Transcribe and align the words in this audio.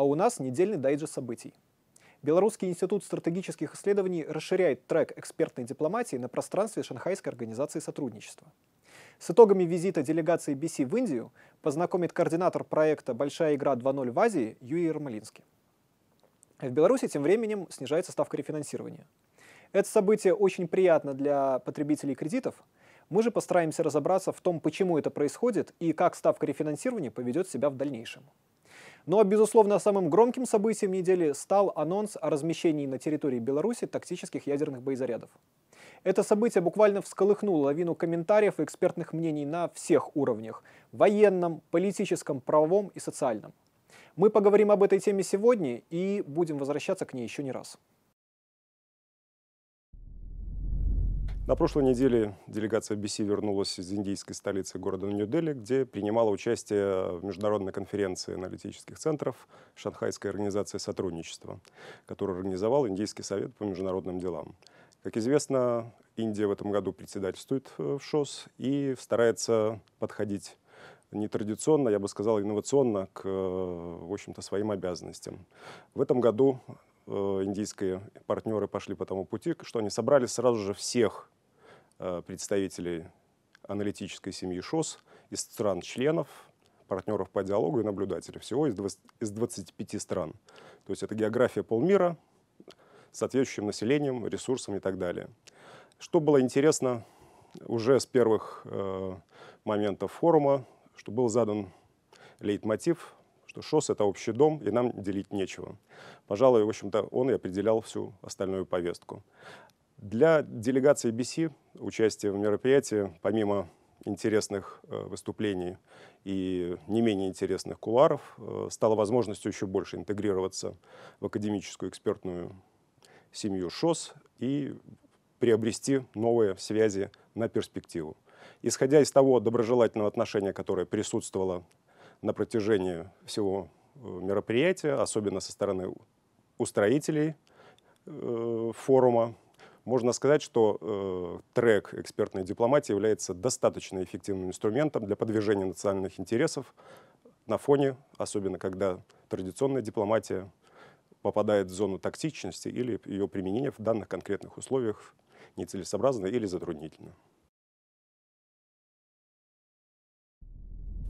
А 0.00 0.02
у 0.02 0.14
нас 0.14 0.40
недельный 0.40 0.78
дайджест 0.78 1.12
событий. 1.12 1.52
Белорусский 2.22 2.70
институт 2.70 3.04
стратегических 3.04 3.74
исследований 3.74 4.24
расширяет 4.24 4.86
трек 4.86 5.12
экспертной 5.18 5.64
дипломатии 5.64 6.16
на 6.16 6.26
пространстве 6.26 6.82
Шанхайской 6.82 7.30
организации 7.30 7.80
сотрудничества. 7.80 8.50
С 9.18 9.30
итогами 9.30 9.64
визита 9.64 10.00
делегации 10.00 10.54
BC 10.54 10.86
в 10.86 10.96
Индию 10.96 11.30
познакомит 11.60 12.14
координатор 12.14 12.64
проекта 12.64 13.12
«Большая 13.12 13.56
игра 13.56 13.74
2.0» 13.74 14.10
в 14.10 14.18
Азии 14.18 14.56
Юрий 14.62 14.84
Ермолинский. 14.84 15.44
В 16.62 16.70
Беларуси 16.70 17.06
тем 17.06 17.22
временем 17.22 17.66
снижается 17.68 18.10
ставка 18.10 18.38
рефинансирования. 18.38 19.06
Это 19.72 19.86
событие 19.86 20.32
очень 20.32 20.66
приятно 20.66 21.12
для 21.12 21.58
потребителей 21.58 22.14
кредитов. 22.14 22.54
Мы 23.10 23.22
же 23.22 23.30
постараемся 23.30 23.82
разобраться 23.82 24.32
в 24.32 24.40
том, 24.40 24.60
почему 24.60 24.96
это 24.96 25.10
происходит 25.10 25.74
и 25.78 25.92
как 25.92 26.14
ставка 26.14 26.46
рефинансирования 26.46 27.10
поведет 27.10 27.50
себя 27.50 27.68
в 27.68 27.76
дальнейшем. 27.76 28.22
Ну 29.06 29.18
а, 29.18 29.24
безусловно, 29.24 29.78
самым 29.78 30.10
громким 30.10 30.44
событием 30.46 30.92
недели 30.92 31.32
стал 31.32 31.72
анонс 31.74 32.16
о 32.20 32.30
размещении 32.30 32.86
на 32.86 32.98
территории 32.98 33.38
Беларуси 33.38 33.86
тактических 33.86 34.46
ядерных 34.46 34.82
боезарядов. 34.82 35.30
Это 36.04 36.22
событие 36.22 36.62
буквально 36.62 37.02
всколыхнуло 37.02 37.64
лавину 37.66 37.94
комментариев 37.94 38.58
и 38.58 38.64
экспертных 38.64 39.12
мнений 39.12 39.44
на 39.46 39.68
всех 39.68 40.16
уровнях– 40.16 40.62
военном, 40.92 41.62
политическом, 41.70 42.40
правовом 42.40 42.90
и 42.94 43.00
социальном. 43.00 43.52
Мы 44.16 44.30
поговорим 44.30 44.70
об 44.70 44.82
этой 44.82 44.98
теме 44.98 45.22
сегодня 45.22 45.82
и 45.90 46.22
будем 46.26 46.58
возвращаться 46.58 47.04
к 47.04 47.14
ней 47.14 47.24
еще 47.24 47.42
не 47.42 47.52
раз. 47.52 47.78
На 51.46 51.56
прошлой 51.56 51.82
неделе 51.84 52.36
делегация 52.46 52.96
BC 52.96 53.24
вернулась 53.24 53.78
из 53.78 53.92
индийской 53.92 54.36
столицы 54.36 54.78
города 54.78 55.06
Нью-Дели, 55.06 55.54
где 55.54 55.84
принимала 55.84 56.30
участие 56.30 57.18
в 57.18 57.24
международной 57.24 57.72
конференции 57.72 58.34
аналитических 58.34 58.98
центров 58.98 59.48
Шанхайской 59.74 60.30
организации 60.30 60.78
сотрудничества, 60.78 61.58
которую 62.06 62.36
организовал 62.36 62.86
Индийский 62.86 63.22
совет 63.22 63.52
по 63.56 63.64
международным 63.64 64.20
делам. 64.20 64.54
Как 65.02 65.16
известно, 65.16 65.92
Индия 66.16 66.46
в 66.46 66.52
этом 66.52 66.70
году 66.70 66.92
председательствует 66.92 67.70
э, 67.78 67.98
в 67.98 68.04
ШОС 68.04 68.46
и 68.58 68.94
старается 68.98 69.80
подходить 69.98 70.56
нетрадиционно, 71.10 71.88
я 71.88 71.98
бы 71.98 72.08
сказал, 72.08 72.40
инновационно 72.40 73.08
к, 73.12 73.22
э, 73.24 73.28
в 73.28 74.12
общем-то, 74.12 74.42
своим 74.42 74.70
обязанностям. 74.70 75.38
В 75.94 76.00
этом 76.00 76.20
году 76.20 76.60
индийские 77.06 78.02
партнеры 78.26 78.68
пошли 78.68 78.94
по 78.94 79.04
тому 79.04 79.24
пути, 79.24 79.54
что 79.62 79.78
они 79.78 79.90
собрали 79.90 80.26
сразу 80.26 80.58
же 80.58 80.74
всех 80.74 81.30
Э, 82.02 82.22
представителей 82.26 83.04
аналитической 83.68 84.32
семьи 84.32 84.58
ШОС 84.62 85.00
из 85.28 85.40
стран-членов, 85.40 86.28
партнеров 86.88 87.28
по 87.28 87.44
диалогу 87.44 87.80
и 87.80 87.84
наблюдателей. 87.84 88.40
Всего 88.40 88.66
из, 88.66 88.74
20, 88.74 88.98
из 89.20 89.30
25 89.30 90.00
стран. 90.00 90.32
То 90.86 90.92
есть 90.92 91.02
это 91.02 91.14
география 91.14 91.62
полмира 91.62 92.16
с 93.12 93.18
соответствующим 93.18 93.66
населением, 93.66 94.26
ресурсами 94.26 94.78
и 94.78 94.80
так 94.80 94.96
далее. 94.96 95.28
Что 95.98 96.20
было 96.20 96.40
интересно 96.40 97.04
уже 97.66 98.00
с 98.00 98.06
первых 98.06 98.62
э, 98.64 99.16
моментов 99.64 100.12
форума, 100.12 100.64
что 100.96 101.12
был 101.12 101.28
задан 101.28 101.70
лейтмотив, 102.38 103.14
что 103.50 103.62
ШОС— 103.62 103.90
это 103.90 104.04
общий 104.04 104.30
дом, 104.30 104.58
и 104.58 104.70
нам 104.70 104.92
делить 105.02 105.32
нечего. 105.32 105.76
Пожалуй, 106.28 106.64
в 106.64 106.68
общем-то, 106.68 107.02
он 107.10 107.30
и 107.30 107.34
определял 107.34 107.80
всю 107.80 108.14
остальную 108.22 108.64
повестку. 108.64 109.24
Для 109.96 110.42
делегации 110.42 111.10
BC 111.10 111.50
участие 111.80 112.30
в 112.30 112.38
мероприятии, 112.38 113.12
помимо 113.22 113.68
интересных 114.04 114.80
э, 114.84 115.02
выступлений 115.02 115.78
и 116.22 116.76
не 116.86 117.02
менее 117.02 117.28
интересных 117.28 117.80
куларов, 117.80 118.22
э, 118.38 118.68
стало 118.70 118.94
возможностью 118.94 119.50
еще 119.50 119.66
больше 119.66 119.96
интегрироваться 119.96 120.76
в 121.18 121.26
академическую 121.26 121.90
экспертную 121.90 122.54
семью 123.32 123.68
ШОС 123.68 124.14
и 124.38 124.76
приобрести 125.40 126.02
новые 126.14 126.56
связи 126.56 127.10
на 127.34 127.48
перспективу. 127.48 128.16
Исходя 128.62 129.00
из 129.00 129.10
того 129.10 129.40
доброжелательного 129.40 130.08
отношения, 130.08 130.52
которое 130.52 130.86
присутствовало 130.86 131.64
на 132.22 132.32
протяжении 132.32 133.08
всего 133.24 133.68
э, 133.96 134.00
мероприятия, 134.00 134.94
особенно 134.94 135.40
со 135.40 135.52
стороны 135.52 135.92
устроителей 136.58 137.34
форума, 138.06 139.34
можно 139.84 140.12
сказать, 140.12 140.42
что 140.42 140.78
э, 140.80 141.40
трек 141.54 141.94
экспертной 141.94 142.44
дипломатии 142.44 142.92
является 142.92 143.34
достаточно 143.34 144.02
эффективным 144.02 144.48
инструментом 144.48 145.04
для 145.04 145.16
продвижения 145.16 145.64
национальных 145.64 146.20
интересов 146.20 146.74
на 147.46 147.58
фоне, 147.58 147.96
особенно 148.18 148.58
когда 148.58 149.00
традиционная 149.28 149.82
дипломатия 149.82 150.50
попадает 151.22 151.68
в 151.68 151.70
зону 151.70 151.98
токсичности 151.98 152.68
или 152.68 153.00
ее 153.04 153.26
применение 153.26 153.70
в 153.70 153.78
данных 153.78 154.08
конкретных 154.08 154.58
условиях 154.58 155.14
нецелесообразно 155.56 156.26
или 156.26 156.46
затруднительно. 156.46 157.12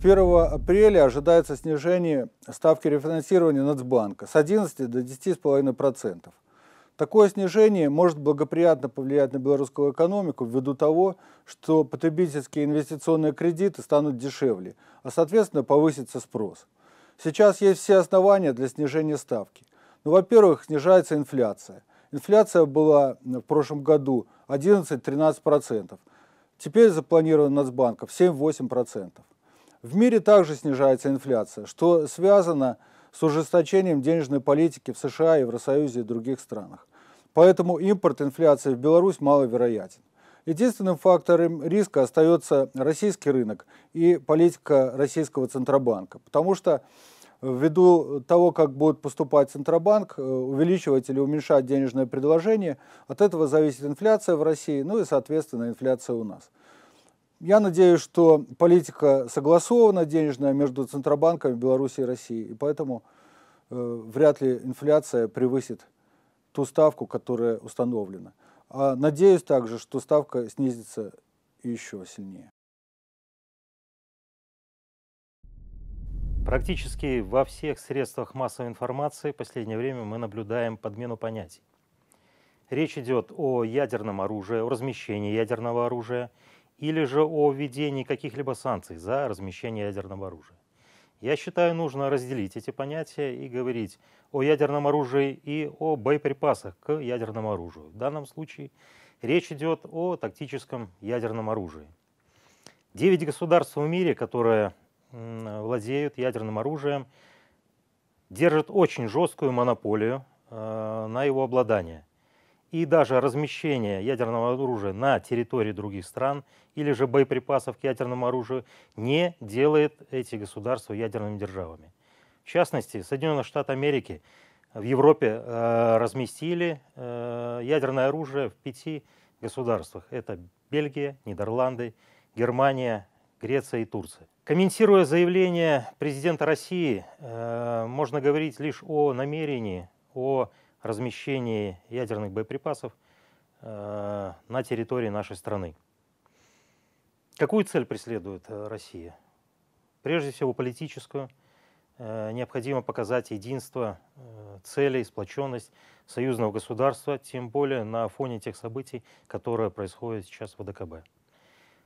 1 0.02 0.18
апреля 0.50 1.04
ожидается 1.04 1.56
снижение 1.56 2.30
ставки 2.48 2.88
рефинансирования 2.88 3.62
Нацбанка 3.62 4.26
с 4.26 4.34
11 4.34 4.88
до 4.88 5.00
10,5%. 5.00 6.30
Такое 6.96 7.28
снижение 7.28 7.90
может 7.90 8.18
благоприятно 8.18 8.88
повлиять 8.88 9.34
на 9.34 9.38
белорусскую 9.38 9.92
экономику 9.92 10.46
ввиду 10.46 10.74
того, 10.74 11.16
что 11.44 11.84
потребительские 11.84 12.64
инвестиционные 12.64 13.34
кредиты 13.34 13.82
станут 13.82 14.16
дешевле, 14.16 14.74
а 15.02 15.10
соответственно 15.10 15.64
повысится 15.64 16.18
спрос. 16.18 16.66
Сейчас 17.22 17.60
есть 17.60 17.82
все 17.82 17.96
основания 17.96 18.54
для 18.54 18.68
снижения 18.68 19.18
ставки. 19.18 19.66
Ну, 20.04 20.12
во-первых, 20.12 20.64
снижается 20.64 21.14
инфляция. 21.14 21.82
Инфляция 22.10 22.64
была 22.64 23.18
в 23.22 23.42
прошлом 23.42 23.82
году 23.82 24.26
11-13%. 24.48 25.98
Теперь 26.56 26.88
запланировано 26.88 27.62
Нацбанков 27.62 28.08
7-8%. 28.18 29.10
В 29.82 29.96
мире 29.96 30.20
также 30.20 30.56
снижается 30.56 31.08
инфляция, 31.08 31.64
что 31.64 32.06
связано 32.06 32.76
с 33.12 33.22
ужесточением 33.22 34.02
денежной 34.02 34.40
политики 34.40 34.92
в 34.92 34.98
США, 34.98 35.36
Евросоюзе 35.36 36.00
и 36.00 36.02
других 36.02 36.38
странах. 36.40 36.86
Поэтому 37.32 37.78
импорт 37.78 38.20
инфляции 38.20 38.74
в 38.74 38.78
Беларусь 38.78 39.20
маловероятен. 39.20 40.02
Единственным 40.44 40.98
фактором 40.98 41.62
риска 41.62 42.02
остается 42.02 42.70
российский 42.74 43.30
рынок 43.30 43.66
и 43.94 44.18
политика 44.18 44.92
российского 44.94 45.48
Центробанка, 45.48 46.18
потому 46.18 46.54
что 46.54 46.82
ввиду 47.40 48.20
того, 48.20 48.52
как 48.52 48.72
будет 48.72 49.00
поступать 49.00 49.50
Центробанк, 49.50 50.14
э, 50.18 50.22
увеличивать 50.22 51.08
или 51.08 51.18
уменьшать 51.18 51.64
денежное 51.64 52.04
предложение, 52.04 52.76
от 53.06 53.22
этого 53.22 53.46
зависит 53.46 53.84
инфляция 53.84 54.36
в 54.36 54.42
России, 54.42 54.82
ну 54.82 54.98
и, 54.98 55.04
соответственно, 55.06 55.68
инфляция 55.68 56.16
у 56.16 56.24
нас. 56.24 56.50
Я 57.40 57.58
надеюсь, 57.58 58.02
что 58.02 58.44
политика 58.58 59.26
согласована 59.28 60.04
денежная 60.04 60.52
между 60.52 60.84
Центробанками 60.84 61.54
Беларуси 61.54 62.00
и 62.00 62.04
России, 62.04 62.44
и 62.44 62.54
поэтому 62.54 63.02
э, 63.70 63.74
вряд 63.74 64.42
ли 64.42 64.58
инфляция 64.58 65.26
превысит 65.26 65.86
ту 66.52 66.66
ставку, 66.66 67.06
которая 67.06 67.56
установлена. 67.56 68.34
А 68.68 68.94
надеюсь 68.94 69.42
также, 69.42 69.78
что 69.78 70.00
ставка 70.00 70.50
снизится 70.50 71.14
еще 71.62 72.04
сильнее. 72.06 72.52
Практически 76.44 77.20
во 77.20 77.46
всех 77.46 77.78
средствах 77.78 78.34
массовой 78.34 78.68
информации 78.68 79.32
в 79.32 79.36
последнее 79.36 79.78
время 79.78 80.04
мы 80.04 80.18
наблюдаем 80.18 80.76
подмену 80.76 81.16
понятий. 81.16 81.62
Речь 82.68 82.98
идет 82.98 83.32
о 83.34 83.64
ядерном 83.64 84.20
оружии, 84.20 84.58
о 84.58 84.68
размещении 84.68 85.34
ядерного 85.34 85.86
оружия 85.86 86.30
или 86.80 87.04
же 87.04 87.22
о 87.22 87.52
введении 87.52 88.04
каких-либо 88.04 88.54
санкций 88.54 88.96
за 88.96 89.28
размещение 89.28 89.86
ядерного 89.86 90.28
оружия. 90.28 90.56
Я 91.20 91.36
считаю, 91.36 91.74
нужно 91.74 92.08
разделить 92.08 92.56
эти 92.56 92.70
понятия 92.70 93.36
и 93.36 93.48
говорить 93.48 93.98
о 94.32 94.42
ядерном 94.42 94.86
оружии 94.86 95.38
и 95.44 95.70
о 95.78 95.96
боеприпасах 95.96 96.78
к 96.80 96.98
ядерному 96.98 97.52
оружию. 97.52 97.90
В 97.90 97.96
данном 97.96 98.24
случае 98.24 98.70
речь 99.20 99.52
идет 99.52 99.80
о 99.84 100.16
тактическом 100.16 100.90
ядерном 101.02 101.50
оружии. 101.50 101.86
Девять 102.94 103.26
государств 103.26 103.76
в 103.76 103.86
мире, 103.86 104.14
которые 104.14 104.74
владеют 105.12 106.16
ядерным 106.16 106.58
оружием, 106.58 107.06
держат 108.30 108.66
очень 108.70 109.06
жесткую 109.06 109.52
монополию 109.52 110.24
э, 110.48 111.06
на 111.08 111.24
его 111.24 111.42
обладание 111.42 112.06
и 112.70 112.84
даже 112.84 113.20
размещение 113.20 114.04
ядерного 114.04 114.54
оружия 114.54 114.92
на 114.92 115.20
территории 115.20 115.72
других 115.72 116.06
стран 116.06 116.44
или 116.74 116.92
же 116.92 117.06
боеприпасов 117.06 117.76
к 117.78 117.84
ядерному 117.84 118.26
оружию 118.26 118.64
не 118.96 119.36
делает 119.40 120.00
эти 120.10 120.36
государства 120.36 120.92
ядерными 120.92 121.38
державами. 121.38 121.90
В 122.44 122.48
частности, 122.48 123.02
Соединенные 123.02 123.44
Штаты 123.44 123.72
Америки 123.72 124.22
в 124.72 124.82
Европе 124.82 125.42
э, 125.44 125.96
разместили 125.98 126.80
э, 126.94 127.60
ядерное 127.62 128.08
оружие 128.08 128.50
в 128.50 128.54
пяти 128.54 129.02
государствах. 129.40 130.06
Это 130.10 130.38
Бельгия, 130.70 131.16
Нидерланды, 131.24 131.94
Германия, 132.36 133.08
Греция 133.40 133.80
и 133.80 133.84
Турция. 133.84 134.28
Комментируя 134.44 135.04
заявление 135.04 135.88
президента 135.98 136.46
России, 136.46 137.04
э, 137.18 137.86
можно 137.86 138.20
говорить 138.20 138.60
лишь 138.60 138.82
о 138.86 139.12
намерении, 139.12 139.88
о 140.14 140.50
размещении 140.82 141.78
ядерных 141.88 142.32
боеприпасов 142.32 142.92
э, 143.62 144.32
на 144.48 144.62
территории 144.62 145.08
нашей 145.08 145.36
страны. 145.36 145.74
Какую 147.40 147.64
цель 147.64 147.86
преследует 147.86 148.44
э, 148.48 148.68
Россия? 148.68 149.18
Прежде 150.02 150.30
всего 150.30 150.52
политическую. 150.52 151.30
Э, 151.96 152.32
необходимо 152.32 152.82
показать 152.82 153.30
единство 153.30 153.98
э, 154.16 154.58
целей, 154.62 155.04
сплоченность 155.04 155.72
союзного 156.06 156.52
государства, 156.52 157.18
тем 157.18 157.48
более 157.48 157.84
на 157.84 158.08
фоне 158.08 158.40
тех 158.40 158.56
событий, 158.56 159.02
которые 159.26 159.70
происходят 159.70 160.26
сейчас 160.26 160.54
в 160.58 160.62
ВДКБ. 160.62 161.02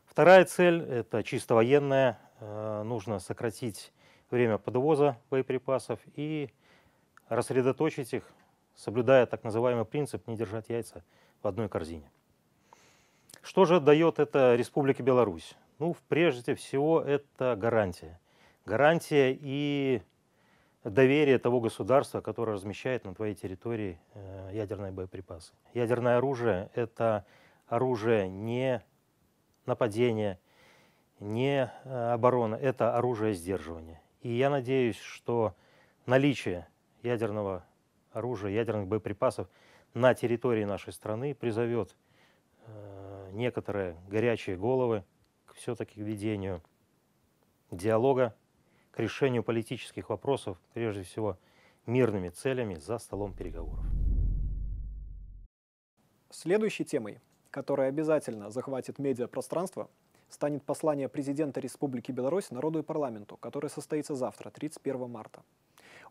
Вторая 0.06 0.44
цель– 0.44 0.82
это 0.88 1.22
чисто 1.22 1.54
военная. 1.54 2.18
Нужно 2.40 3.20
сократить 3.20 3.92
время 4.30 4.58
подвоза 4.58 5.18
боеприпасов 5.30 6.00
и 6.14 6.50
рассредоточить 7.28 8.12
их, 8.12 8.24
соблюдая 8.76 9.26
так 9.26 9.44
называемый 9.44 9.84
принцип 9.84 10.26
«не 10.26 10.36
держать 10.36 10.68
яйца 10.68 11.04
в 11.42 11.48
одной 11.48 11.68
корзине». 11.68 12.10
Что 13.42 13.66
же 13.66 13.80
дает 13.80 14.18
это 14.18 14.54
Республике 14.54 15.02
Беларусь? 15.02 15.54
Ну, 15.78 15.94
прежде 16.08 16.54
всего, 16.54 17.00
это 17.00 17.56
гарантия. 17.56 18.18
Гарантия 18.64 19.36
и 19.38 20.00
доверие 20.84 21.38
того 21.38 21.60
государства, 21.60 22.20
которое 22.20 22.52
размещает 22.52 23.04
на 23.04 23.14
твоей 23.14 23.34
территории 23.34 23.98
э, 24.14 24.50
ядерные 24.52 24.92
боеприпасы. 24.92 25.52
Ядерное 25.72 26.18
оружие– 26.18 26.70
это 26.74 27.26
оружие 27.66 28.28
не 28.28 28.82
нападения, 29.66 30.38
не 31.20 31.70
э, 31.84 32.12
обороны, 32.12 32.56
это 32.56 32.96
оружие 32.96 33.34
сдерживания. 33.34 34.00
И 34.20 34.30
я 34.30 34.50
надеюсь, 34.50 34.98
что 34.98 35.54
наличие 36.06 36.66
ядерного 37.02 37.64
оружия, 38.14 38.50
ядерных 38.50 38.86
боеприпасов 38.86 39.48
на 39.92 40.14
территории 40.14 40.64
нашей 40.64 40.92
страны 40.92 41.34
призовет 41.34 41.94
э, 42.66 43.30
некоторые 43.32 43.96
горячие 44.08 44.56
головы 44.56 45.04
все-таки 45.54 45.94
к 45.94 46.04
ведению 46.04 46.62
диалога, 47.70 48.34
к 48.90 48.98
решению 48.98 49.42
политических 49.42 50.10
вопросов, 50.10 50.58
прежде 50.72 51.02
всего 51.02 51.38
мирными 51.86 52.28
целями 52.28 52.76
за 52.76 52.98
столом 52.98 53.34
переговоров. 53.34 53.84
Следующей 56.30 56.84
темой, 56.84 57.20
которая 57.50 57.88
обязательно 57.88 58.50
захватит 58.50 58.98
медиапространство, 58.98 59.88
станет 60.28 60.64
послание 60.64 61.08
президента 61.08 61.60
Республики 61.60 62.10
Беларусь 62.10 62.50
народу 62.50 62.80
и 62.80 62.82
парламенту, 62.82 63.36
которое 63.36 63.68
состоится 63.68 64.14
завтра, 64.14 64.50
31 64.50 65.08
марта. 65.08 65.42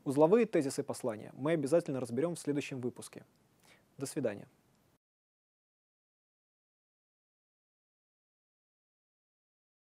Узловые 0.04 0.46
тезисы 0.46 0.84
послания 0.84 1.32
мы 1.34 1.52
обязательно 1.54 2.00
разберем 2.00 2.36
в 2.36 2.40
следующем 2.40 2.82
выпуске. 2.82 3.24
До 3.98 4.06
свидания. 4.06 4.48